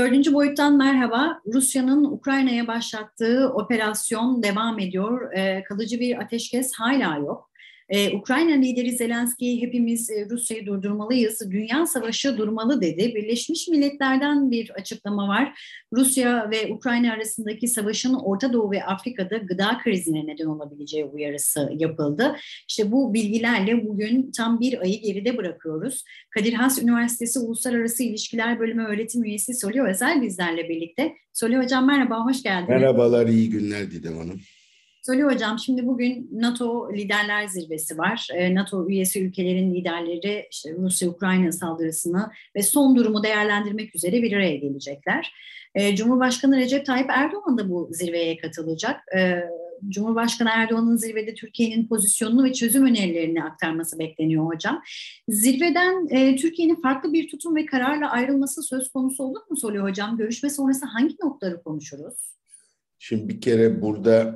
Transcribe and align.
Dördüncü 0.00 0.34
boyuttan 0.34 0.76
merhaba. 0.76 1.40
Rusya'nın 1.54 2.04
Ukrayna'ya 2.04 2.66
başlattığı 2.66 3.48
operasyon 3.54 4.42
devam 4.42 4.78
ediyor. 4.78 5.32
Ee, 5.32 5.64
kalıcı 5.64 6.00
bir 6.00 6.18
ateşkes 6.18 6.72
hala 6.74 7.16
yok. 7.16 7.49
Ee, 7.90 8.16
Ukrayna 8.16 8.54
lideri 8.54 8.92
Zelenski 8.92 9.62
hepimiz 9.62 10.10
e, 10.10 10.26
Rusya'yı 10.30 10.66
durdurmalıyız, 10.66 11.50
dünya 11.50 11.86
savaşı 11.86 12.38
durmalı 12.38 12.80
dedi. 12.80 13.14
Birleşmiş 13.14 13.68
Milletler'den 13.68 14.50
bir 14.50 14.70
açıklama 14.70 15.28
var. 15.28 15.60
Rusya 15.92 16.50
ve 16.50 16.72
Ukrayna 16.72 17.12
arasındaki 17.12 17.68
savaşın 17.68 18.14
Orta 18.14 18.52
Doğu 18.52 18.70
ve 18.70 18.84
Afrika'da 18.84 19.36
gıda 19.36 19.78
krizine 19.84 20.26
neden 20.26 20.46
olabileceği 20.46 21.04
uyarısı 21.04 21.70
yapıldı. 21.78 22.36
İşte 22.68 22.92
bu 22.92 23.14
bilgilerle 23.14 23.86
bugün 23.86 24.30
tam 24.36 24.60
bir 24.60 24.80
ayı 24.80 25.02
geride 25.02 25.36
bırakıyoruz. 25.36 26.04
Kadir 26.30 26.52
Has 26.52 26.82
Üniversitesi 26.82 27.38
Uluslararası 27.38 28.02
İlişkiler 28.02 28.60
Bölümü 28.60 28.84
öğretim 28.84 29.24
üyesi 29.24 29.54
Soli 29.54 29.82
Özel 29.82 30.22
bizlerle 30.22 30.68
birlikte. 30.68 31.12
Soli 31.32 31.58
Hocam 31.58 31.86
merhaba, 31.86 32.24
hoş 32.24 32.42
geldiniz. 32.42 32.68
Merhabalar, 32.68 33.26
iyi 33.26 33.50
günler 33.50 33.90
Didem 33.90 34.18
Hanım. 34.18 34.40
Söyle 35.06 35.22
hocam 35.22 35.58
şimdi 35.58 35.86
bugün 35.86 36.28
NATO 36.32 36.92
liderler 36.92 37.46
zirvesi 37.46 37.98
var. 37.98 38.28
Ee, 38.34 38.54
NATO 38.54 38.88
üyesi 38.88 39.24
ülkelerin 39.24 39.74
liderleri 39.74 40.48
işte 40.50 40.74
Rusya-Ukrayna 40.78 41.52
saldırısını 41.52 42.30
ve 42.56 42.62
son 42.62 42.96
durumu 42.96 43.22
değerlendirmek 43.22 43.96
üzere 43.96 44.22
bir 44.22 44.32
araya 44.32 44.56
gelecekler. 44.56 45.32
Ee, 45.74 45.96
Cumhurbaşkanı 45.96 46.56
Recep 46.56 46.86
Tayyip 46.86 47.10
Erdoğan 47.10 47.58
da 47.58 47.70
bu 47.70 47.88
zirveye 47.92 48.36
katılacak. 48.36 49.00
Ee, 49.16 49.40
Cumhurbaşkanı 49.88 50.48
Erdoğan'ın 50.52 50.96
zirvede 50.96 51.34
Türkiye'nin 51.34 51.88
pozisyonunu 51.88 52.44
ve 52.44 52.52
çözüm 52.52 52.86
önerilerini 52.86 53.44
aktarması 53.44 53.98
bekleniyor 53.98 54.46
hocam. 54.46 54.82
Zirveden 55.28 56.08
e, 56.10 56.36
Türkiye'nin 56.36 56.80
farklı 56.80 57.12
bir 57.12 57.28
tutum 57.28 57.56
ve 57.56 57.66
kararla 57.66 58.10
ayrılması 58.10 58.62
söz 58.62 58.92
konusu 58.92 59.24
olur 59.24 59.40
mu 59.50 59.56
Soli 59.56 59.78
hocam? 59.78 60.16
Görüşme 60.16 60.50
sonrası 60.50 60.86
hangi 60.86 61.16
noktaları 61.22 61.62
konuşuruz? 61.62 62.39
Şimdi 63.02 63.28
bir 63.28 63.40
kere 63.40 63.82
burada 63.82 64.34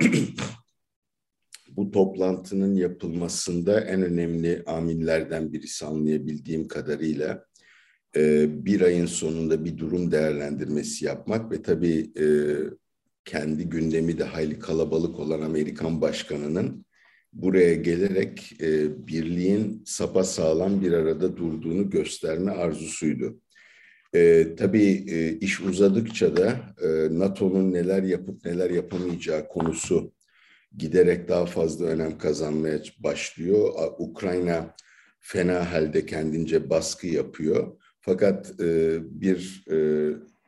bu 1.77 1.91
toplantının 1.91 2.75
yapılmasında 2.77 3.81
en 3.81 4.03
önemli 4.03 4.63
amillerden 4.67 5.53
birisi 5.53 5.87
anlayabildiğim 5.87 6.69
kadarıyla 6.69 7.47
e, 8.17 8.47
bir 8.65 8.81
ayın 8.81 9.07
sonunda 9.07 9.65
bir 9.65 9.79
durum 9.79 10.11
değerlendirmesi 10.11 11.05
yapmak 11.05 11.53
ve 11.53 11.63
tabii 11.63 12.13
e, 12.19 12.27
kendi 13.25 13.69
gündemi 13.69 14.19
de 14.19 14.25
hayli 14.25 14.59
kalabalık 14.59 15.19
olan 15.19 15.41
Amerikan 15.41 16.01
başkanının 16.01 16.87
buraya 17.33 17.75
gelerek 17.75 18.53
e, 18.61 19.07
birliğin 19.07 19.83
sapa 19.87 20.25
sağlam 20.25 20.83
bir 20.83 20.93
arada 20.93 21.37
durduğunu 21.37 21.91
gösterme 21.91 22.53
arzusuydu. 22.53 23.41
E, 24.15 24.47
tabii 24.57 25.05
e, 25.09 25.39
iş 25.39 25.61
uzadıkça 25.61 26.37
da 26.37 26.61
e, 26.83 27.19
NATO'nun 27.19 27.73
neler 27.73 28.03
yapıp 28.03 28.45
neler 28.45 28.71
yapamayacağı 28.71 29.49
konusu 29.49 30.13
giderek 30.77 31.29
daha 31.29 31.47
fazla 31.47 31.87
önem 31.87 32.19
kazanmaya 32.19 32.83
başlıyor. 32.99 33.75
Ukrayna 33.99 34.75
fena 35.21 35.73
halde 35.73 36.07
kendince 36.07 36.71
baskı 36.71 37.07
yapıyor. 37.07 37.77
Fakat 38.01 38.61
e, 38.61 38.99
bir 39.21 39.65
e, 39.71 39.77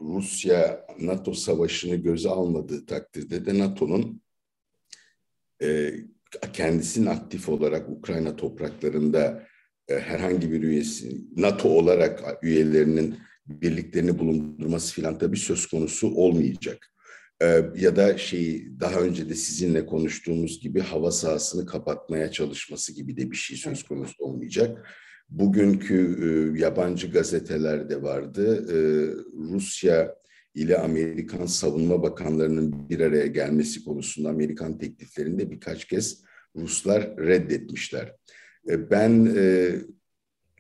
Rusya-NATO 0.01 1.35
savaşını 1.35 1.97
göze 1.97 2.29
almadığı 2.29 2.87
takdirde 2.87 3.47
de 3.47 3.59
NATO'nun 3.59 4.21
e, 5.63 5.95
kendisinin 6.53 7.07
aktif 7.07 7.49
olarak 7.49 7.89
Ukrayna 7.89 8.37
topraklarında 8.37 9.47
e, 9.89 9.99
herhangi 9.99 10.53
bir 10.53 10.63
üyesi, 10.63 11.21
NATO 11.37 11.69
olarak 11.69 12.39
üyelerinin 12.43 13.19
birliklerini 13.49 14.19
bulundurması 14.19 14.95
filan 14.95 15.19
tabii 15.19 15.37
söz 15.37 15.67
konusu 15.67 16.15
olmayacak. 16.15 16.93
Ee, 17.43 17.63
ya 17.77 17.97
da 17.97 18.19
şeyi 18.19 18.81
daha 18.81 19.01
önce 19.01 19.29
de 19.29 19.35
sizinle 19.35 19.87
konuştuğumuz 19.87 20.61
gibi 20.61 20.81
hava 20.81 21.11
sahasını 21.11 21.67
kapatmaya 21.67 22.31
çalışması 22.31 22.95
gibi 22.95 23.17
de 23.17 23.31
bir 23.31 23.37
şey 23.37 23.57
söz 23.57 23.83
konusu 23.83 24.25
olmayacak. 24.25 24.89
Bugünkü 25.29 26.17
e, 26.23 26.61
yabancı 26.61 27.11
gazetelerde 27.11 28.03
vardı. 28.03 28.67
E, 28.71 28.79
Rusya 29.53 30.15
ile 30.55 30.79
Amerikan 30.79 31.47
savunma 31.47 32.03
bakanlarının 32.03 32.89
bir 32.89 33.01
araya 33.01 33.27
gelmesi 33.27 33.85
konusunda 33.85 34.29
Amerikan 34.29 34.79
tekliflerinde 34.79 35.51
birkaç 35.51 35.85
kez 35.85 36.23
Ruslar 36.57 37.17
reddetmişler. 37.17 38.15
E, 38.69 38.91
ben 38.91 39.35
e, 39.37 39.75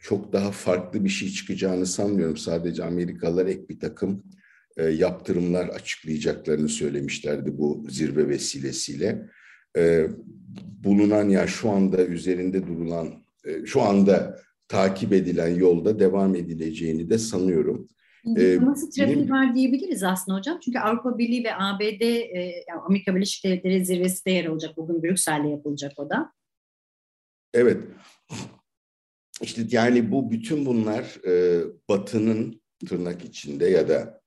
çok 0.07 0.33
daha 0.33 0.51
farklı 0.51 1.05
bir 1.05 1.09
şey 1.09 1.29
çıkacağını 1.29 1.87
sanmıyorum. 1.87 2.37
Sadece 2.37 2.85
Amerikalılar 2.85 3.47
ek 3.47 3.69
bir 3.69 3.81
takım 3.81 4.23
e, 4.77 4.85
yaptırımlar 4.85 5.69
açıklayacaklarını 5.69 6.69
söylemişlerdi 6.69 7.59
bu 7.59 7.87
zirve 7.89 8.29
vesilesiyle. 8.29 9.31
E, 9.77 10.07
bulunan 10.85 11.29
ya 11.29 11.47
şu 11.47 11.71
anda 11.71 12.07
üzerinde 12.07 12.67
durulan, 12.67 13.09
e, 13.45 13.67
şu 13.67 13.83
anda 13.83 14.39
takip 14.69 15.13
edilen 15.13 15.55
yolda 15.55 16.01
devam 16.01 16.35
edileceğini 16.35 17.11
de 17.11 17.19
sanıyorum. 17.19 17.89
Nasıl 18.61 18.91
trafiği 18.91 19.17
benim, 19.17 19.31
var 19.31 19.55
diyebiliriz 19.55 20.03
aslında 20.03 20.39
hocam. 20.39 20.59
Çünkü 20.65 20.79
Avrupa 20.79 21.19
Birliği 21.19 21.45
ve 21.45 21.55
ABD, 21.55 22.03
yani 22.69 22.81
Amerika 22.87 23.15
Birleşik 23.15 23.45
Devletleri 23.45 23.87
zirvesi 23.87 24.25
de 24.25 24.31
yer 24.31 24.45
alacak. 24.45 24.77
Bugün 24.77 25.03
Brüksel'de 25.03 25.49
yapılacak 25.49 25.93
o 25.97 26.11
da. 26.11 26.33
Evet. 27.55 27.79
İşte 29.43 29.63
yani 29.71 30.13
bu 30.13 30.31
bütün 30.31 30.67
bunlar 30.67 31.27
e, 31.27 31.65
Batı'nın 31.89 32.61
tırnak 32.89 33.25
içinde 33.25 33.67
ya 33.67 33.89
da 33.89 34.21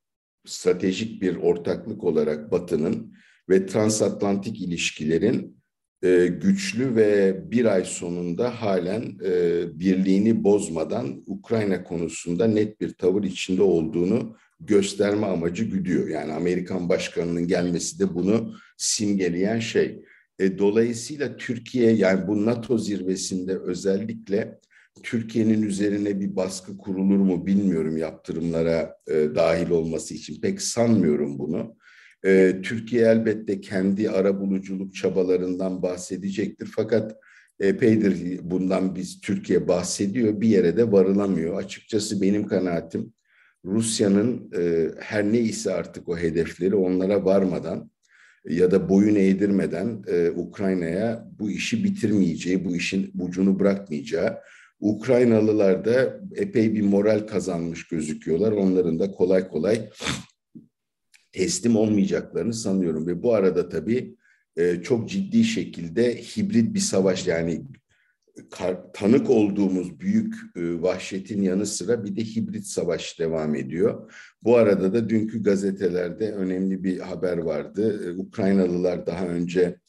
stratejik 0.46 1.22
bir 1.22 1.36
ortaklık 1.36 2.04
olarak 2.04 2.52
Batı'nın 2.52 3.14
ve 3.50 3.66
transatlantik 3.66 4.62
ilişkilerin 4.62 5.60
e, 6.04 6.28
güçlü 6.28 6.96
ve 6.96 7.42
bir 7.52 7.66
ay 7.66 7.86
sonunda 7.86 8.62
halen 8.62 9.18
e, 9.26 9.64
birliğini 9.80 10.44
bozmadan 10.44 11.24
Ukrayna 11.26 11.84
konusunda 11.84 12.48
net 12.48 12.82
bir 12.82 12.94
tavır 12.94 13.24
içinde 13.24 13.62
olduğunu 13.62 14.36
gösterme 14.60 15.28
amacı 15.28 15.64
güdüyor. 15.64 16.08
Yani 16.08 16.34
Amerikan 16.34 16.90
başkanının 16.90 17.48
gelmesi 17.48 18.00
de 18.00 18.16
bunu 18.16 18.54
simgeleyen 18.78 19.60
şey. 19.60 20.02
E, 20.40 20.58
dolayısıyla 20.58 21.38
Türkiye 21.38 21.92
yani 21.92 22.28
bu 22.28 22.46
NATO 22.46 22.78
zirvesinde 22.78 23.58
özellikle 23.58 24.60
Türkiye'nin 25.04 25.62
üzerine 25.62 26.20
bir 26.20 26.36
baskı 26.36 26.78
kurulur 26.78 27.18
mu 27.18 27.46
bilmiyorum 27.46 27.98
yaptırımlara 27.98 28.96
e, 29.08 29.14
dahil 29.14 29.70
olması 29.70 30.14
için 30.14 30.42
pek 30.42 30.62
sanmıyorum 30.62 31.40
bunu. 31.40 31.76
E, 32.26 32.62
Türkiye 32.64 33.06
elbette 33.06 33.62
kendi 33.62 34.10
ara 34.10 34.40
buluculuk 34.40 34.96
çabalarından 34.96 35.82
bahsedecektir 35.82 36.70
fakat 36.76 37.16
epeydir 37.60 38.40
bundan 38.44 38.96
biz 38.96 39.22
Türkiye 39.22 39.68
bahsediyor 39.68 40.42
bir 40.42 40.50
yere 40.50 40.78
de 40.78 40.92
varılamıyor. 40.92 41.58
Açıkçası 41.58 42.22
benim 42.22 42.48
kanaatim 42.48 43.14
Rusya'nın 43.66 44.52
e, 44.58 44.92
her 45.00 45.34
neyse 45.34 45.74
artık 45.74 46.10
o 46.10 46.18
hedefleri 46.18 46.76
onlara 46.76 47.26
varmadan 47.26 47.92
ya 48.50 48.72
da 48.72 48.90
boyun 48.90 49.16
eğdirmeden 49.16 50.04
e, 50.08 50.30
Ukrayna'ya 50.30 51.28
bu 51.40 51.52
işi 51.52 51.84
bitirmeyeceği, 51.84 52.66
bu 52.66 52.76
işin 52.76 53.12
ucunu 53.20 53.60
bırakmayacağı 53.60 54.38
Ukraynalılar 54.80 55.86
da 55.86 56.20
epey 56.36 56.74
bir 56.74 56.82
moral 56.82 57.28
kazanmış 57.28 57.88
gözüküyorlar. 57.88 58.52
Onların 58.52 59.00
da 59.00 59.12
kolay 59.12 59.50
kolay 59.50 59.90
teslim 61.32 61.76
olmayacaklarını 61.76 62.54
sanıyorum. 62.54 63.08
Ve 63.08 63.24
bu 63.24 63.34
arada 63.34 63.70
tabii 63.70 64.16
e, 64.58 64.82
çok 64.82 65.10
ciddi 65.10 65.44
şekilde 65.44 66.16
hibrit 66.16 66.74
bir 66.74 66.80
savaş 66.80 67.28
yani 67.28 67.62
tanık 68.94 69.30
olduğumuz 69.30 70.00
büyük 70.00 70.36
e, 70.56 70.82
vahşetin 70.82 71.42
yanı 71.42 71.66
sıra 71.66 72.04
bir 72.04 72.16
de 72.16 72.22
hibrit 72.22 72.66
savaş 72.66 73.20
devam 73.20 73.56
ediyor. 73.56 74.12
Bu 74.44 74.58
arada 74.58 74.94
da 74.94 75.10
dünkü 75.10 75.44
gazetelerde 75.44 76.32
önemli 76.32 76.84
bir 76.84 77.00
haber 77.00 77.38
vardı. 77.38 78.10
E, 78.10 78.22
Ukraynalılar 78.22 79.06
daha 79.06 79.28
önce 79.28 79.80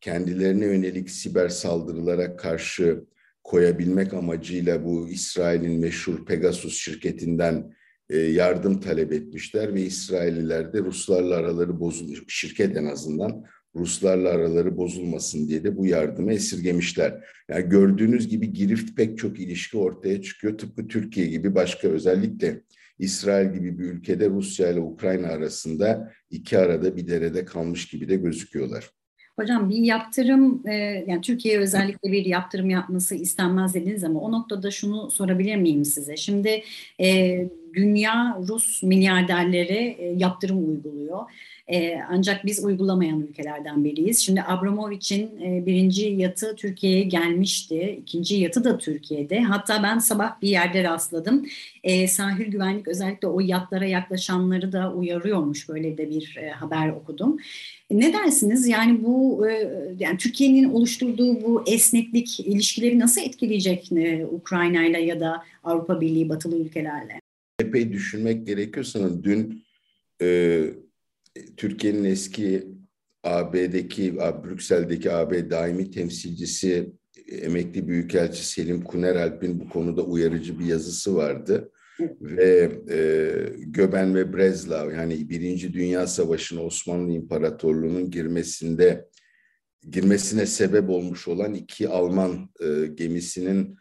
kendilerine 0.00 0.64
yönelik 0.64 1.10
siber 1.10 1.48
saldırılara 1.48 2.36
karşı 2.36 3.04
koyabilmek 3.46 4.14
amacıyla 4.14 4.84
bu 4.84 5.08
İsrail'in 5.08 5.80
meşhur 5.80 6.26
Pegasus 6.26 6.78
şirketinden 6.78 7.74
e, 8.10 8.18
yardım 8.18 8.80
talep 8.80 9.12
etmişler 9.12 9.74
ve 9.74 9.82
İsrailliler 9.82 10.72
de 10.72 10.78
Ruslarla 10.78 11.34
araları 11.36 11.80
bozulmuş, 11.80 12.22
şirket 12.28 12.76
en 12.76 12.84
azından 12.84 13.44
Ruslarla 13.76 14.28
araları 14.28 14.76
bozulmasın 14.76 15.48
diye 15.48 15.64
de 15.64 15.76
bu 15.76 15.86
yardımı 15.86 16.32
esirgemişler. 16.32 17.24
Yani 17.48 17.68
gördüğünüz 17.68 18.28
gibi 18.28 18.52
girift 18.52 18.96
pek 18.96 19.18
çok 19.18 19.40
ilişki 19.40 19.76
ortaya 19.76 20.22
çıkıyor. 20.22 20.58
Tıpkı 20.58 20.88
Türkiye 20.88 21.26
gibi 21.26 21.54
başka 21.54 21.88
özellikle 21.88 22.62
İsrail 22.98 23.52
gibi 23.52 23.78
bir 23.78 23.84
ülkede 23.84 24.30
Rusya 24.30 24.70
ile 24.70 24.80
Ukrayna 24.80 25.28
arasında 25.28 26.12
iki 26.30 26.58
arada 26.58 26.96
bir 26.96 27.08
derede 27.08 27.44
kalmış 27.44 27.88
gibi 27.88 28.08
de 28.08 28.16
gözüküyorlar. 28.16 28.90
Hocam 29.38 29.70
bir 29.70 29.76
yaptırım, 29.76 30.62
e, 30.68 30.74
yani 31.06 31.20
Türkiye 31.20 31.58
özellikle 31.58 32.12
bir 32.12 32.24
yaptırım 32.24 32.70
yapması 32.70 33.14
istenmez 33.14 33.74
dediniz 33.74 34.04
ama 34.04 34.20
o 34.20 34.32
noktada 34.32 34.70
şunu 34.70 35.10
sorabilir 35.10 35.56
miyim 35.56 35.84
size? 35.84 36.16
Şimdi 36.16 36.62
e, 37.00 37.38
dünya 37.74 38.38
Rus 38.48 38.82
milyarderlere 38.82 39.96
e, 39.98 40.14
yaptırım 40.16 40.68
uyguluyor. 40.68 41.30
E, 41.68 42.00
ancak 42.10 42.46
biz 42.46 42.64
uygulamayan 42.64 43.20
ülkelerden 43.20 43.84
biriyiz. 43.84 44.18
Şimdi 44.18 44.42
Abramovich'in 44.42 45.40
e, 45.40 45.66
birinci 45.66 46.06
yatı 46.08 46.56
Türkiye'ye 46.56 47.02
gelmişti. 47.02 47.98
ikinci 48.02 48.36
yatı 48.36 48.64
da 48.64 48.78
Türkiye'de. 48.78 49.40
Hatta 49.40 49.82
ben 49.82 49.98
sabah 49.98 50.42
bir 50.42 50.48
yerde 50.48 50.84
rastladım. 50.84 51.46
E, 51.84 52.08
sahil 52.08 52.44
güvenlik 52.44 52.88
özellikle 52.88 53.28
o 53.28 53.40
yatlara 53.40 53.86
yaklaşanları 53.86 54.72
da 54.72 54.92
uyarıyormuş. 54.92 55.68
Böyle 55.68 55.98
de 55.98 56.10
bir 56.10 56.36
e, 56.36 56.50
haber 56.50 56.88
okudum. 56.88 57.36
E, 57.90 58.00
ne 58.00 58.12
dersiniz? 58.12 58.68
Yani 58.68 59.04
bu 59.04 59.48
e, 59.48 59.70
yani 59.98 60.18
Türkiye'nin 60.18 60.64
oluşturduğu 60.70 61.42
bu 61.42 61.64
esneklik 61.66 62.40
ilişkileri 62.40 62.98
nasıl 62.98 63.20
etkileyecek 63.20 63.92
e, 63.92 64.26
Ukrayna 64.26 64.84
ile 64.84 65.00
ya 65.00 65.20
da 65.20 65.44
Avrupa 65.64 66.00
Birliği 66.00 66.28
batılı 66.28 66.58
ülkelerle? 66.58 67.20
Epey 67.60 67.92
düşünmek 67.92 68.46
gerekiyor 68.46 68.84
sanırım. 68.84 69.24
Dün 69.24 69.64
e, 70.22 70.60
Türkiye'nin 71.56 72.04
eski 72.04 72.66
AB'deki, 73.24 74.16
Brüksel'deki 74.16 75.12
AB 75.12 75.50
daimi 75.50 75.90
temsilcisi 75.90 76.92
emekli 77.28 77.88
büyükelçi 77.88 78.46
Selim 78.46 78.84
Kuneralp'in 78.84 79.60
bu 79.60 79.68
konuda 79.68 80.02
uyarıcı 80.02 80.58
bir 80.58 80.64
yazısı 80.64 81.16
vardı. 81.16 81.72
Ve 82.20 82.72
e, 82.90 82.98
Göben 83.58 84.14
ve 84.14 84.32
Breslau 84.32 84.90
yani 84.90 85.30
Birinci 85.30 85.72
Dünya 85.72 86.06
Savaşı'na 86.06 86.60
Osmanlı 86.60 87.12
İmparatorluğu'nun 87.12 88.10
girmesinde 88.10 89.08
girmesine 89.90 90.46
sebep 90.46 90.90
olmuş 90.90 91.28
olan 91.28 91.54
iki 91.54 91.88
Alman 91.88 92.50
e, 92.60 92.86
gemisinin 92.86 93.76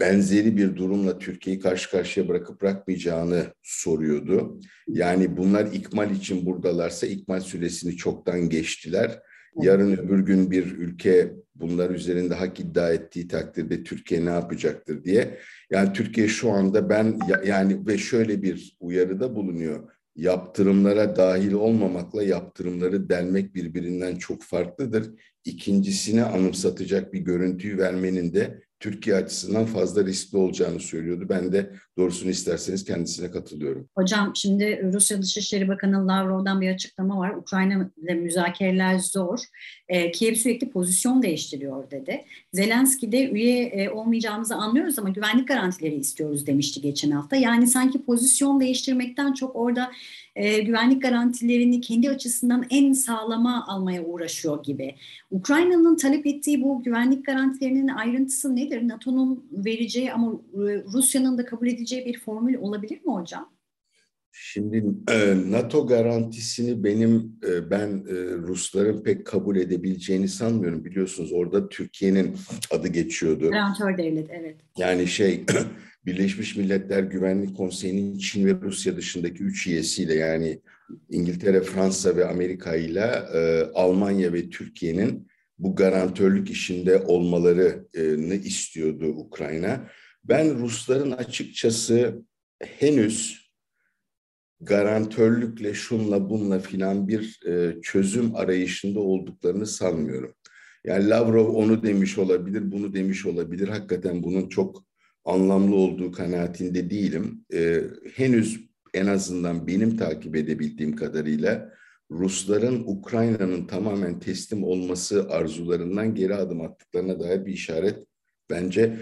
benzeri 0.00 0.56
bir 0.56 0.76
durumla 0.76 1.18
Türkiye'yi 1.18 1.62
karşı 1.62 1.90
karşıya 1.90 2.28
bırakıp 2.28 2.60
bırakmayacağını 2.62 3.44
soruyordu. 3.62 4.60
Yani 4.88 5.36
bunlar 5.36 5.72
ikmal 5.72 6.10
için 6.10 6.46
buradalarsa 6.46 7.06
ikmal 7.06 7.40
süresini 7.40 7.96
çoktan 7.96 8.48
geçtiler. 8.48 9.22
Yarın 9.62 9.96
öbür 9.96 10.18
gün 10.18 10.50
bir 10.50 10.64
ülke 10.64 11.34
bunlar 11.54 11.90
üzerinde 11.90 12.34
hak 12.34 12.60
iddia 12.60 12.92
ettiği 12.92 13.28
takdirde 13.28 13.84
Türkiye 13.84 14.24
ne 14.24 14.30
yapacaktır 14.30 15.04
diye. 15.04 15.38
Yani 15.70 15.92
Türkiye 15.92 16.28
şu 16.28 16.50
anda 16.50 16.88
ben 16.88 17.18
yani 17.44 17.86
ve 17.86 17.98
şöyle 17.98 18.42
bir 18.42 18.76
uyarıda 18.80 19.34
bulunuyor. 19.34 19.90
Yaptırımlara 20.16 21.16
dahil 21.16 21.52
olmamakla 21.52 22.22
yaptırımları 22.22 23.08
delmek 23.08 23.54
birbirinden 23.54 24.16
çok 24.16 24.42
farklıdır. 24.42 25.10
İkincisini 25.44 26.24
anımsatacak 26.24 27.12
bir 27.12 27.20
görüntüyü 27.20 27.78
vermenin 27.78 28.32
de 28.32 28.65
Türkiye 28.80 29.16
açısından 29.16 29.64
fazla 29.64 30.04
riskli 30.04 30.36
olacağını 30.36 30.80
söylüyordu. 30.80 31.26
Ben 31.28 31.52
de 31.52 31.70
doğrusunu 31.98 32.30
isterseniz 32.30 32.84
kendisine 32.84 33.30
katılıyorum. 33.30 33.88
Hocam 33.94 34.32
şimdi 34.36 34.90
Rusya 34.92 35.22
Dışişleri 35.22 35.68
Bakanı 35.68 36.06
Lavrov'dan 36.06 36.60
bir 36.60 36.74
açıklama 36.74 37.18
var. 37.18 37.30
Ukrayna 37.30 37.90
ile 37.96 38.14
müzakereler 38.14 38.98
zor. 38.98 39.38
E, 39.88 40.10
Kiev 40.10 40.34
sürekli 40.34 40.70
pozisyon 40.70 41.22
değiştiriyor 41.22 41.90
dedi. 41.90 42.24
Zelenski 42.52 43.12
de 43.12 43.30
üye 43.30 43.64
e, 43.66 43.90
olmayacağımızı 43.90 44.54
anlıyoruz 44.54 44.98
ama 44.98 45.08
güvenlik 45.08 45.48
garantileri 45.48 45.94
istiyoruz 45.94 46.46
demişti 46.46 46.80
geçen 46.80 47.10
hafta. 47.10 47.36
Yani 47.36 47.66
sanki 47.66 48.04
pozisyon 48.04 48.60
değiştirmekten 48.60 49.32
çok 49.32 49.56
orada 49.56 49.90
e, 50.36 50.58
güvenlik 50.58 51.02
garantilerini 51.02 51.80
kendi 51.80 52.10
açısından 52.10 52.66
en 52.70 52.92
sağlama 52.92 53.66
almaya 53.66 54.04
uğraşıyor 54.04 54.62
gibi. 54.62 54.94
Ukrayna'nın 55.30 55.96
talep 55.96 56.26
ettiği 56.26 56.62
bu 56.62 56.82
güvenlik 56.82 57.26
garantilerinin 57.26 57.88
ayrıntısı 57.88 58.48
nedir? 58.66 58.88
NATO'nun 58.88 59.48
vereceği 59.52 60.12
ama 60.12 60.32
e, 60.54 60.84
Rusya'nın 60.92 61.38
da 61.38 61.44
kabul 61.44 61.66
edeceği 61.66 62.06
bir 62.06 62.20
formül 62.20 62.54
olabilir 62.54 63.04
mi 63.04 63.12
hocam? 63.12 63.56
Şimdi 64.32 64.84
e, 65.10 65.34
NATO 65.50 65.86
garantisini 65.86 66.84
benim 66.84 67.38
e, 67.48 67.70
ben 67.70 68.04
Rusların 68.46 69.02
pek 69.02 69.26
kabul 69.26 69.56
edebileceğini 69.56 70.28
sanmıyorum. 70.28 70.84
Biliyorsunuz 70.84 71.32
orada 71.32 71.68
Türkiye'nin 71.68 72.36
adı 72.70 72.88
geçiyordu. 72.88 73.50
Garantör 73.50 73.98
devlet 73.98 74.30
evet. 74.30 74.56
Yani 74.78 75.06
şey 75.06 75.44
Birleşmiş 76.06 76.56
Milletler 76.56 77.02
Güvenlik 77.02 77.56
Konseyi'nin 77.56 78.18
Çin 78.18 78.46
ve 78.46 78.54
Rusya 78.62 78.96
dışındaki 78.96 79.44
üç 79.44 79.66
üyesiyle 79.66 80.14
yani 80.14 80.60
İngiltere, 81.10 81.60
Fransa 81.60 82.16
ve 82.16 82.26
Amerika 82.26 82.76
ile 82.76 83.04
Almanya 83.74 84.32
ve 84.32 84.50
Türkiye'nin 84.50 85.28
bu 85.58 85.76
garantörlük 85.76 86.50
işinde 86.50 86.98
olmalarını 86.98 88.34
istiyordu 88.34 89.06
Ukrayna. 89.06 89.88
Ben 90.24 90.58
Rusların 90.58 91.10
açıkçası 91.10 92.22
henüz 92.62 93.46
garantörlükle 94.60 95.74
şunla 95.74 96.30
bunla 96.30 96.58
filan 96.58 97.08
bir 97.08 97.40
e, 97.46 97.80
çözüm 97.82 98.34
arayışında 98.36 99.00
olduklarını 99.00 99.66
sanmıyorum. 99.66 100.34
Yani 100.84 101.08
Lavrov 101.08 101.54
onu 101.54 101.82
demiş 101.82 102.18
olabilir, 102.18 102.72
bunu 102.72 102.94
demiş 102.94 103.26
olabilir. 103.26 103.68
Hakikaten 103.68 104.22
bunun 104.22 104.48
çok 104.48 104.86
anlamlı 105.24 105.76
olduğu 105.76 106.12
kanaatinde 106.12 106.90
değilim. 106.90 107.44
Ee, 107.52 107.82
henüz 108.14 108.60
en 108.94 109.06
azından 109.06 109.66
benim 109.66 109.96
takip 109.96 110.36
edebildiğim 110.36 110.96
kadarıyla 110.96 111.72
Rusların 112.10 112.84
Ukrayna'nın 112.86 113.66
tamamen 113.66 114.18
teslim 114.18 114.64
olması 114.64 115.28
arzularından 115.30 116.14
geri 116.14 116.34
adım 116.34 116.60
attıklarına 116.60 117.20
dair 117.20 117.46
bir 117.46 117.52
işaret 117.52 118.06
bence 118.50 118.98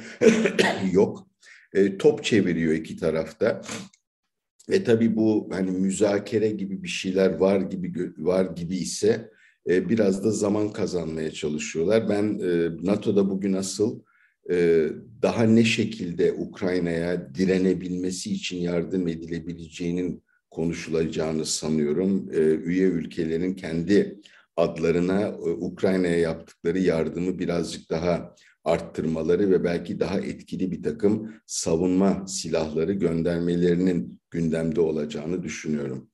yok. 0.93 1.29
E, 1.73 1.99
top 1.99 2.25
çeviriyor 2.25 2.73
iki 2.73 2.97
tarafta. 2.97 3.63
Ve 4.71 4.85
tabii 4.85 5.17
bu 5.17 5.49
hani 5.53 5.71
müzakere 5.71 6.51
gibi 6.51 6.83
bir 6.83 6.89
şeyler 6.89 7.35
var 7.35 7.61
gibi 7.61 8.13
var 8.19 8.45
gibi 8.57 8.77
ise 8.77 9.31
e, 9.69 9.89
biraz 9.89 10.25
da 10.25 10.31
zaman 10.31 10.73
kazanmaya 10.73 11.31
çalışıyorlar. 11.31 12.09
Ben 12.09 12.39
e, 12.43 12.71
NATO'da 12.87 13.31
bugün 13.31 13.53
asıl 13.53 14.01
e, 14.51 14.89
daha 15.23 15.45
ne 15.45 15.65
şekilde 15.65 16.33
Ukrayna'ya 16.33 17.35
direnebilmesi 17.35 18.33
için 18.33 18.57
yardım 18.57 19.09
edilebileceğinin 19.09 20.23
konuşulacağını 20.55 21.47
sanıyorum. 21.47 22.29
E, 22.33 22.39
üye 22.41 22.87
ülkelerin 22.87 23.55
kendi 23.55 24.21
adlarına 24.57 25.21
e, 25.23 25.51
Ukrayna'ya 25.51 26.19
yaptıkları 26.19 26.79
yardımı 26.79 27.39
birazcık 27.39 27.91
daha 27.91 28.35
arttırmaları 28.65 29.51
ve 29.51 29.65
belki 29.65 30.01
daha 30.01 30.19
etkili 30.21 30.71
bir 30.71 30.83
takım 30.83 31.35
savunma 31.47 32.27
silahları 32.27 32.93
göndermelerinin 32.93 34.21
gündemde 34.31 34.81
olacağını 34.81 35.43
düşünüyorum. 35.43 36.09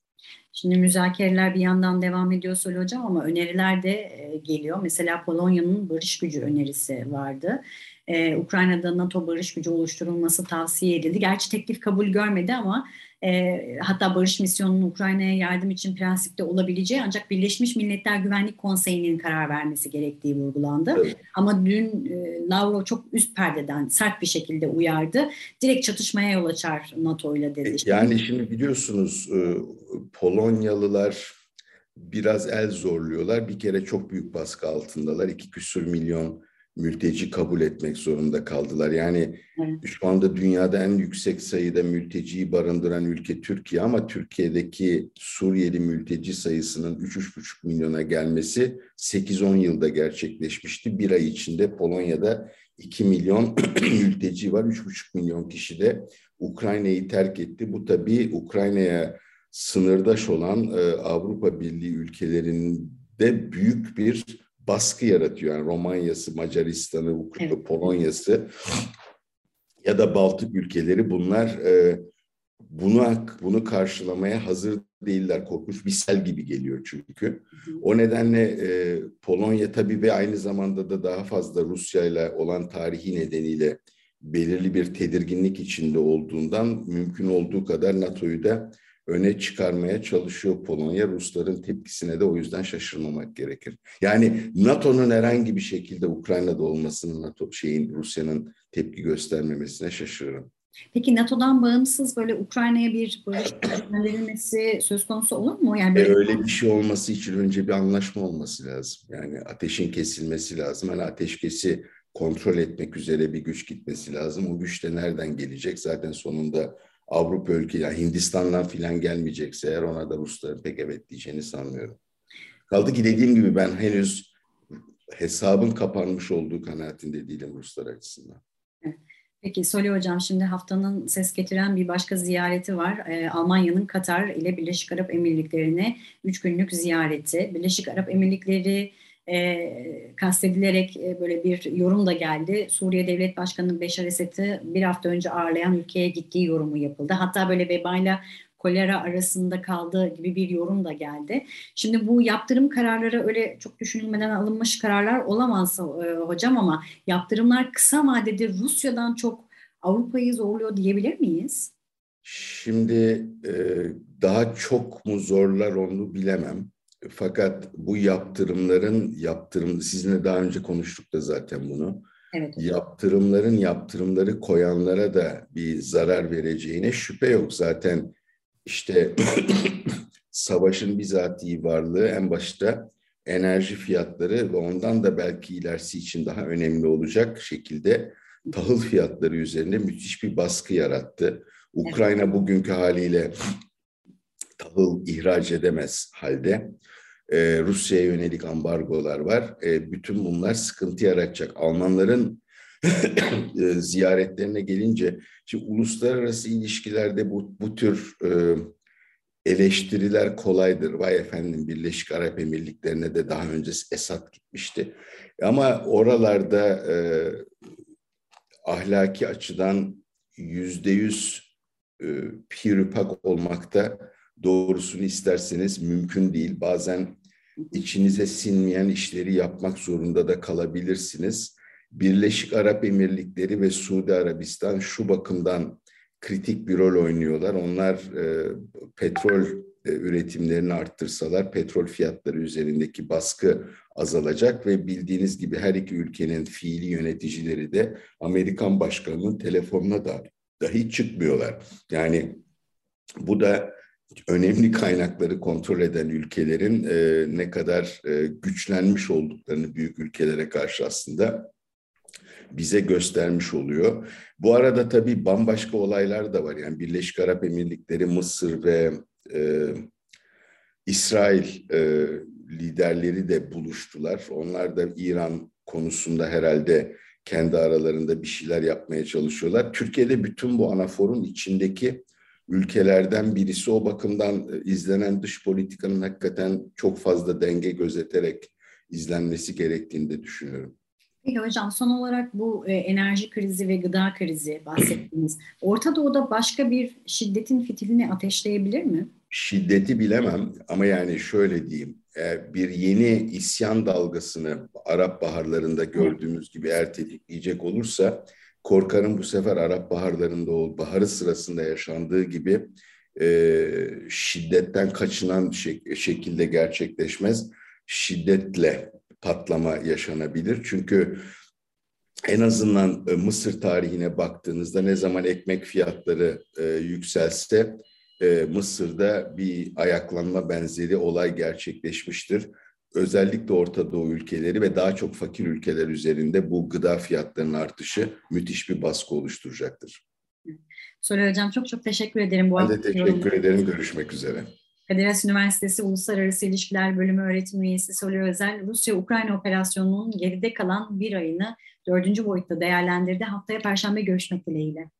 Şimdi 0.53 0.77
müzakereler 0.77 1.55
bir 1.55 1.61
yandan 1.61 2.03
devam 2.03 2.33
ediyor 2.33 2.55
Sol 2.55 2.73
Hocam 2.73 3.07
ama 3.07 3.25
öneriler 3.25 3.83
de 3.83 4.13
geliyor. 4.45 4.79
Mesela 4.83 5.25
Polonya'nın 5.25 5.91
barış 5.91 6.19
gücü 6.19 6.41
önerisi 6.41 7.07
vardı 7.13 7.63
e, 8.11 8.37
Ukrayna'da 8.37 8.99
NATO 8.99 9.27
barış 9.27 9.55
gücü 9.55 9.71
oluşturulması 9.71 10.45
tavsiye 10.45 10.97
edildi. 10.97 11.19
Gerçi 11.19 11.51
teklif 11.51 11.81
kabul 11.81 12.07
görmedi 12.07 12.55
ama 12.55 12.89
e, 13.25 13.61
hatta 13.81 14.15
barış 14.15 14.41
misyonunun 14.41 14.83
Ukrayna'ya 14.83 15.37
yardım 15.37 15.71
için 15.71 15.97
prensipte 15.97 16.45
olabileceği 16.45 17.03
ancak 17.07 17.31
Birleşmiş 17.31 17.77
Milletler 17.77 18.17
Güvenlik 18.17 18.59
Konseyi'nin 18.59 19.19
karar 19.19 19.49
vermesi 19.49 19.91
gerektiği 19.91 20.37
vurgulandı. 20.37 20.95
Evet. 20.97 21.17
Ama 21.35 21.67
dün 21.67 22.07
e, 22.07 22.49
Lavrov 22.49 22.85
çok 22.85 23.05
üst 23.13 23.37
perdeden 23.37 23.89
sert 23.89 24.23
bir 24.23 24.27
şekilde 24.27 24.69
uyardı. 24.69 25.29
Direkt 25.63 25.85
çatışmaya 25.85 26.31
yol 26.31 26.47
açar 26.47 26.95
NATO 26.97 27.37
ile 27.37 27.55
dedi. 27.55 27.77
Yani 27.87 28.19
şimdi 28.19 28.51
biliyorsunuz 28.51 29.29
e, 29.35 29.57
Polonyalılar 30.13 31.33
biraz 31.97 32.49
el 32.49 32.71
zorluyorlar. 32.71 33.49
Bir 33.49 33.59
kere 33.59 33.85
çok 33.85 34.11
büyük 34.11 34.35
baskı 34.35 34.69
altındalar. 34.69 35.29
İki 35.29 35.51
küsür 35.51 35.87
milyon 35.87 36.43
mülteci 36.77 37.31
kabul 37.31 37.61
etmek 37.61 37.97
zorunda 37.97 38.45
kaldılar. 38.45 38.91
Yani 38.91 39.41
evet. 39.65 39.79
şu 39.85 40.07
anda 40.07 40.37
dünyada 40.37 40.85
en 40.85 40.91
yüksek 40.91 41.43
sayıda 41.43 41.83
mülteciyi 41.83 42.53
barındıran 42.53 43.05
ülke 43.05 43.41
Türkiye 43.41 43.83
ama 43.83 44.07
Türkiye'deki 44.07 45.11
Suriyeli 45.15 45.81
mülteci 45.81 46.35
sayısının 46.35 46.97
3-3,5 46.97 47.67
milyona 47.67 48.03
gelmesi 48.03 48.81
8-10 48.97 49.57
yılda 49.57 49.89
gerçekleşmişti. 49.89 50.99
Bir 50.99 51.11
ay 51.11 51.29
içinde 51.29 51.77
Polonya'da 51.77 52.53
2 52.79 53.05
milyon 53.05 53.57
mülteci 53.83 54.53
var. 54.53 54.65
3,5 54.65 55.19
milyon 55.19 55.49
kişi 55.49 55.81
de 55.81 56.07
Ukrayna'yı 56.39 57.09
terk 57.09 57.41
etti. 57.41 57.73
Bu 57.73 57.85
tabii 57.85 58.31
Ukrayna'ya 58.33 59.19
sınırdaş 59.51 60.29
olan 60.29 60.65
e, 60.65 60.93
Avrupa 60.93 61.61
Birliği 61.61 61.95
ülkelerinde 61.95 63.53
büyük 63.53 63.99
bir 63.99 64.25
baskı 64.69 65.07
yaratıyor. 65.07 65.57
Yani 65.57 65.67
Romanya'sı, 65.67 66.37
Macaristan'ı, 66.37 67.13
Ukrayna, 67.19 67.53
evet. 67.55 67.67
Polonya'sı 67.67 68.49
ya 69.87 69.99
da 69.99 70.15
Baltık 70.15 70.55
ülkeleri 70.55 71.11
bunlar 71.11 71.47
e, 71.47 72.01
bunu 72.71 73.27
bunu 73.43 73.65
karşılamaya 73.65 74.47
hazır 74.47 74.81
değiller. 75.03 75.45
Korkunç 75.45 75.87
bir 75.87 75.91
sel 75.91 76.25
gibi 76.25 76.45
geliyor 76.45 76.81
çünkü. 76.85 77.43
O 77.83 77.97
nedenle 77.97 78.43
e, 78.43 79.01
Polonya 79.23 79.73
tabii 79.73 80.03
ve 80.03 80.13
aynı 80.13 80.37
zamanda 80.37 80.91
da 80.91 81.03
daha 81.03 81.25
fazla 81.25 81.65
Rusya 81.65 82.05
ile 82.05 82.31
olan 82.31 82.69
tarihi 82.69 83.21
nedeniyle 83.21 83.79
belirli 84.23 84.75
bir 84.75 84.95
tedirginlik 84.95 85.61
içinde 85.61 85.99
olduğundan 85.99 86.85
mümkün 86.87 87.29
olduğu 87.29 87.65
kadar 87.65 88.01
NATO'yu 88.01 88.43
da 88.43 88.73
öne 89.11 89.39
çıkarmaya 89.39 90.03
çalışıyor 90.03 90.65
Polonya. 90.65 91.09
Rusların 91.09 91.63
tepkisine 91.63 92.21
de 92.21 92.25
o 92.25 92.37
yüzden 92.37 92.63
şaşırmamak 92.63 93.37
gerekir. 93.37 93.79
Yani 94.01 94.41
NATO'nun 94.55 95.11
herhangi 95.11 95.57
bir 95.57 95.61
şekilde 95.61 96.07
Ukrayna'da 96.07 96.63
olmasının 96.63 97.23
NATO 97.23 97.53
şeyin 97.53 97.95
Rusya'nın 97.95 98.55
tepki 98.73 99.03
göstermemesine 99.03 99.91
şaşırırım. 99.91 100.51
Peki 100.95 101.15
NATO'dan 101.15 101.63
bağımsız 101.63 102.17
böyle 102.17 102.35
Ukrayna'ya 102.35 102.93
bir 102.93 103.23
barış 103.27 103.51
gönderilmesi 103.63 104.79
söz 104.83 105.07
konusu 105.07 105.37
olur 105.37 105.59
mu? 105.59 105.79
Yani 105.79 105.95
böyle... 105.95 106.09
E 106.09 106.15
öyle 106.15 106.39
bir 106.39 106.49
şey 106.49 106.71
olması 106.71 107.13
için 107.13 107.39
önce 107.39 107.69
bir 107.69 107.73
anlaşma 107.73 108.23
olması 108.23 108.67
lazım. 108.67 109.03
Yani 109.09 109.41
ateşin 109.41 109.93
kesilmesi 109.93 110.59
lazım. 110.59 110.89
Hani 110.89 111.03
ateşkesi 111.03 111.85
kontrol 112.15 112.59
etmek 112.59 112.97
üzere 112.97 113.33
bir 113.33 113.39
güç 113.39 113.69
gitmesi 113.69 114.15
lazım. 114.15 114.55
O 114.55 114.59
güç 114.59 114.85
de 114.85 114.95
nereden 114.95 115.37
gelecek? 115.37 115.79
Zaten 115.79 116.13
sonunda 116.13 116.77
Avrupa 117.11 117.53
ülke, 117.53 117.79
yani 117.79 117.99
Hindistan'dan 117.99 118.69
filan 118.69 119.01
gelmeyecekse 119.01 119.69
eğer 119.69 119.83
ona 119.83 120.11
da 120.11 120.17
Rusların 120.17 120.63
pek 120.63 120.79
evet 120.79 121.09
diyeceğini 121.09 121.43
sanmıyorum. 121.43 121.99
Kaldı 122.67 122.93
ki 122.93 123.05
dediğim 123.05 123.35
gibi 123.35 123.55
ben 123.55 123.77
henüz 123.77 124.33
hesabın 125.15 125.71
kapanmış 125.71 126.31
olduğu 126.31 126.63
kanaatinde 126.63 127.29
değilim 127.29 127.55
Ruslar 127.55 127.87
açısından. 127.87 128.43
Peki 129.43 129.65
Soli 129.65 129.91
Hocam 129.91 130.21
şimdi 130.21 130.45
haftanın 130.45 131.07
ses 131.07 131.33
getiren 131.33 131.77
bir 131.77 131.89
başka 131.89 132.17
ziyareti 132.17 132.77
var. 132.77 133.07
Ee, 133.09 133.31
Almanya'nın 133.31 133.87
Katar 133.87 134.29
ile 134.29 134.57
Birleşik 134.57 134.93
Arap 134.93 135.15
Emirlikleri'ne 135.15 135.97
üç 136.25 136.41
günlük 136.41 136.73
ziyareti. 136.73 137.51
Birleşik 137.55 137.89
Arap 137.89 138.11
Emirlikleri 138.11 138.93
e, 139.31 140.13
kastedilerek 140.17 140.97
e, 140.97 141.21
böyle 141.21 141.45
bir 141.45 141.73
yorum 141.73 142.07
da 142.07 142.13
geldi. 142.13 142.67
Suriye 142.71 143.07
Devlet 143.07 143.37
Başkanı 143.37 143.81
Beşar 143.81 144.05
Esed'i 144.05 144.61
bir 144.65 144.83
hafta 144.83 145.09
önce 145.09 145.31
ağırlayan 145.31 145.75
ülkeye 145.75 146.09
gittiği 146.09 146.45
yorumu 146.45 146.77
yapıldı. 146.77 147.13
Hatta 147.13 147.49
böyle 147.49 147.69
vebayla 147.69 148.21
kolera 148.59 149.01
arasında 149.01 149.63
kaldığı 149.63 150.15
gibi 150.15 150.37
bir 150.37 150.49
yorum 150.49 150.85
da 150.85 150.93
geldi. 150.93 151.47
Şimdi 151.75 152.09
bu 152.09 152.23
yaptırım 152.23 152.69
kararları 152.69 153.27
öyle 153.27 153.57
çok 153.61 153.79
düşünülmeden 153.79 154.31
alınmış 154.31 154.79
kararlar 154.79 155.21
olamaz 155.21 155.79
e, 155.79 156.17
hocam 156.17 156.59
ama 156.59 156.83
yaptırımlar 157.07 157.73
kısa 157.73 158.07
vadede 158.07 158.49
Rusya'dan 158.49 159.15
çok 159.15 159.45
Avrupa'yı 159.83 160.35
zorluyor 160.35 160.77
diyebilir 160.77 161.21
miyiz? 161.21 161.73
Şimdi 162.23 163.27
e, 163.45 163.53
daha 164.23 164.55
çok 164.55 165.07
mu 165.07 165.19
zorlar 165.19 165.73
onu 165.73 166.15
bilemem. 166.15 166.71
Fakat 167.09 167.69
bu 167.77 167.97
yaptırımların 167.97 169.15
yaptırım 169.17 169.83
sizinle 169.83 170.25
daha 170.25 170.41
önce 170.41 170.63
konuştuk 170.63 171.13
da 171.13 171.21
zaten 171.21 171.71
bunu. 171.71 172.03
Evet. 172.35 172.55
Yaptırımların 172.59 173.57
yaptırımları 173.57 174.41
koyanlara 174.41 175.15
da 175.15 175.47
bir 175.51 175.81
zarar 175.81 176.31
vereceğine 176.31 176.93
şüphe 176.93 177.29
yok. 177.29 177.53
Zaten 177.53 178.15
işte 178.67 179.15
savaşın 180.31 180.99
bizatihi 180.99 181.65
varlığı 181.65 182.07
en 182.07 182.31
başta 182.31 182.91
enerji 183.27 183.75
fiyatları 183.75 184.53
ve 184.53 184.57
ondan 184.57 185.05
da 185.05 185.19
belki 185.19 185.57
ilerisi 185.57 185.99
için 185.99 186.27
daha 186.27 186.47
önemli 186.47 186.87
olacak 186.87 187.41
şekilde 187.43 188.15
tahıl 188.53 188.79
fiyatları 188.79 189.37
üzerinde 189.37 189.79
müthiş 189.79 190.23
bir 190.23 190.37
baskı 190.37 190.75
yarattı. 190.75 191.45
Ukrayna 191.75 192.33
bugünkü 192.33 192.73
haliyle 192.73 193.33
tahıl 194.71 195.07
ihraç 195.07 195.53
edemez 195.53 196.11
halde. 196.15 196.71
Ee, 197.33 197.61
Rusya'ya 197.67 198.05
yönelik 198.05 198.45
ambargolar 198.45 199.19
var. 199.19 199.55
Ee, 199.63 199.93
bütün 199.93 200.25
bunlar 200.25 200.55
sıkıntı 200.55 201.05
yaratacak. 201.05 201.53
Almanların 201.57 202.43
e, 203.61 203.73
ziyaretlerine 203.81 204.61
gelince, 204.61 205.19
şimdi 205.47 205.65
uluslararası 205.65 206.49
ilişkilerde 206.49 207.31
bu, 207.31 207.57
bu 207.61 207.75
tür 207.75 208.17
e, 208.25 208.31
eleştiriler 209.47 210.37
kolaydır. 210.37 210.93
Vay 210.93 211.17
efendim 211.17 211.69
Birleşik 211.69 212.13
Arap 212.13 212.41
Emirlikleri'ne 212.41 213.15
de 213.15 213.29
daha 213.29 213.49
önce 213.49 213.71
Esad 213.93 214.33
gitmişti. 214.33 214.95
Ama 215.43 215.85
oralarda 215.85 216.69
e, 216.69 216.95
ahlaki 218.65 219.29
açıdan 219.29 220.05
yüzde 220.37 220.91
yüz 220.91 221.51
e, 222.03 222.07
piripak 222.49 223.25
olmakta 223.25 223.99
doğrusunu 224.43 225.03
isterseniz 225.03 225.83
mümkün 225.83 226.33
değil. 226.33 226.61
Bazen 226.61 227.17
içinize 227.73 228.27
sinmeyen 228.27 228.89
işleri 228.89 229.35
yapmak 229.35 229.79
zorunda 229.79 230.29
da 230.29 230.41
kalabilirsiniz. 230.41 231.57
Birleşik 231.93 232.53
Arap 232.53 232.85
Emirlikleri 232.85 233.61
ve 233.61 233.71
Suudi 233.71 234.15
Arabistan 234.15 234.79
şu 234.79 235.09
bakımdan 235.09 235.81
kritik 236.21 236.69
bir 236.69 236.79
rol 236.79 237.05
oynuyorlar. 237.05 237.55
Onlar 237.55 237.95
e, 237.95 238.53
petrol 238.97 239.43
e, 239.85 239.91
üretimlerini 239.91 240.73
arttırsalar 240.73 241.53
petrol 241.53 241.87
fiyatları 241.87 242.39
üzerindeki 242.39 243.09
baskı 243.09 243.67
azalacak 243.97 244.67
ve 244.67 244.87
bildiğiniz 244.87 245.39
gibi 245.39 245.59
her 245.59 245.75
iki 245.75 245.95
ülkenin 245.95 246.45
fiili 246.45 246.87
yöneticileri 246.87 247.73
de 247.73 247.99
Amerikan 248.21 248.81
başkanının 248.81 249.39
telefonuna 249.39 250.05
da 250.05 250.23
dahi 250.63 250.91
çıkmıyorlar. 250.91 251.63
Yani 251.91 252.39
bu 253.19 253.41
da 253.41 253.80
önemli 254.29 254.73
kaynakları 254.73 255.41
kontrol 255.41 255.81
eden 255.81 256.09
ülkelerin 256.09 256.85
e, 256.85 257.25
ne 257.37 257.51
kadar 257.51 258.01
e, 258.05 258.27
güçlenmiş 258.27 259.11
olduklarını 259.11 259.75
büyük 259.75 259.99
ülkelere 259.99 260.49
karşı 260.49 260.87
aslında 260.87 261.53
bize 262.51 262.81
göstermiş 262.81 263.55
oluyor. 263.55 264.09
Bu 264.39 264.55
arada 264.55 264.89
tabii 264.89 265.25
bambaşka 265.25 265.77
olaylar 265.77 266.35
da 266.35 266.45
var. 266.45 266.57
Yani 266.57 266.79
Birleşik 266.79 267.19
Arap 267.19 267.45
Emirlikleri, 267.45 268.07
Mısır 268.07 268.65
ve 268.65 268.93
e, 269.35 269.69
İsrail 270.87 271.73
e, 271.73 272.09
liderleri 272.51 273.29
de 273.29 273.53
buluştular. 273.53 274.23
Onlar 274.31 274.77
da 274.77 274.89
İran 274.97 275.53
konusunda 275.67 276.29
herhalde 276.29 276.97
kendi 277.25 277.57
aralarında 277.57 278.23
bir 278.23 278.27
şeyler 278.27 278.63
yapmaya 278.63 279.05
çalışıyorlar. 279.05 279.73
Türkiye'de 279.73 280.25
bütün 280.25 280.59
bu 280.59 280.73
anaforun 280.73 281.23
içindeki 281.23 282.05
ülkelerden 282.51 283.37
birisi 283.37 283.71
o 283.71 283.85
bakımdan 283.85 284.49
e, 284.53 284.61
izlenen 284.65 285.23
dış 285.23 285.45
politikanın 285.45 286.03
hakikaten 286.03 286.63
çok 286.77 286.99
fazla 286.99 287.41
denge 287.41 287.71
gözeterek 287.71 288.51
izlenmesi 288.91 289.55
gerektiğini 289.55 290.11
de 290.11 290.23
düşünüyorum. 290.23 290.75
Peki 291.25 291.39
hocam 291.39 291.73
son 291.73 291.91
olarak 291.91 292.35
bu 292.35 292.65
e, 292.67 292.73
enerji 292.73 293.31
krizi 293.31 293.69
ve 293.69 293.77
gıda 293.77 294.15
krizi 294.19 294.63
bahsettiğiniz 294.67 295.39
Orta 295.61 295.97
Doğu'da 295.97 296.31
başka 296.31 296.71
bir 296.71 296.97
şiddetin 297.07 297.61
fitilini 297.61 298.13
ateşleyebilir 298.13 298.83
mi? 298.83 299.09
Şiddeti 299.31 299.99
bilemem 299.99 300.53
ama 300.69 300.87
yani 300.87 301.19
şöyle 301.19 301.71
diyeyim 301.71 301.99
e, 302.17 302.55
bir 302.55 302.71
yeni 302.71 303.31
isyan 303.31 303.87
dalgasını 303.87 304.69
Arap 304.85 305.23
baharlarında 305.23 305.85
gördüğümüz 305.85 306.51
gibi 306.51 306.69
eğer 306.69 306.93
tetikleyecek 306.93 307.65
olursa 307.65 308.25
korkarım 308.65 309.19
bu 309.19 309.23
sefer 309.23 309.57
Arap 309.57 309.91
baharlarında 309.91 310.51
o 310.53 310.79
baharı 310.79 311.07
sırasında 311.07 311.63
yaşandığı 311.63 312.23
gibi 312.23 312.67
e, 313.21 313.59
şiddetten 314.09 314.91
kaçınan 314.91 315.51
şek- 315.51 315.97
şekilde 315.97 316.45
gerçekleşmez. 316.45 317.51
Şiddetle 317.87 318.93
patlama 319.21 319.77
yaşanabilir. 319.77 320.61
Çünkü 320.65 321.19
en 322.29 322.41
azından 322.41 323.07
e, 323.09 323.13
Mısır 323.13 323.61
tarihine 323.61 324.17
baktığınızda 324.19 324.83
ne 324.83 324.97
zaman 324.97 325.25
ekmek 325.25 325.65
fiyatları 325.65 326.43
e, 326.59 326.65
yükselse 326.65 327.77
e, 328.23 328.47
Mısır'da 328.53 329.37
bir 329.37 329.73
ayaklanma 329.77 330.49
benzeri 330.49 330.97
olay 330.97 331.37
gerçekleşmiştir. 331.37 332.51
Özellikle 332.95 333.55
Orta 333.55 333.93
Doğu 333.93 334.13
ülkeleri 334.13 334.61
ve 334.61 334.77
daha 334.77 334.95
çok 334.95 335.15
fakir 335.15 335.47
ülkeler 335.47 335.89
üzerinde 335.89 336.51
bu 336.51 336.69
gıda 336.69 336.99
fiyatlarının 336.99 337.55
artışı 337.55 338.09
müthiş 338.31 338.69
bir 338.69 338.83
baskı 338.83 339.15
oluşturacaktır. 339.15 340.05
Soru 341.01 341.29
Hocam 341.29 341.51
çok 341.51 341.69
çok 341.69 341.85
teşekkür 341.85 342.21
ederim. 342.21 342.51
Bu 342.51 342.57
ben 342.57 342.69
de 342.69 342.81
teşekkür 342.81 343.07
yorumda. 343.07 343.37
ederim. 343.37 343.67
Görüşmek 343.67 344.13
üzere. 344.13 344.45
Kadir 344.89 345.05
Has 345.05 345.25
Üniversitesi 345.25 345.83
Uluslararası 345.83 346.47
İlişkiler 346.47 346.99
Bölümü 346.99 347.23
öğretim 347.23 347.63
üyesi 347.63 347.95
Soru 347.95 348.29
Özel, 348.29 348.67
Rusya-Ukrayna 348.67 349.39
operasyonunun 349.39 350.11
geride 350.19 350.55
kalan 350.55 351.01
bir 351.01 351.13
ayını 351.13 351.57
dördüncü 351.89 352.25
boyutta 352.27 352.61
değerlendirdi. 352.61 353.25
Haftaya 353.25 353.59
Perşembe 353.59 354.01
görüşmek 354.01 354.47
dileğiyle. 354.47 354.91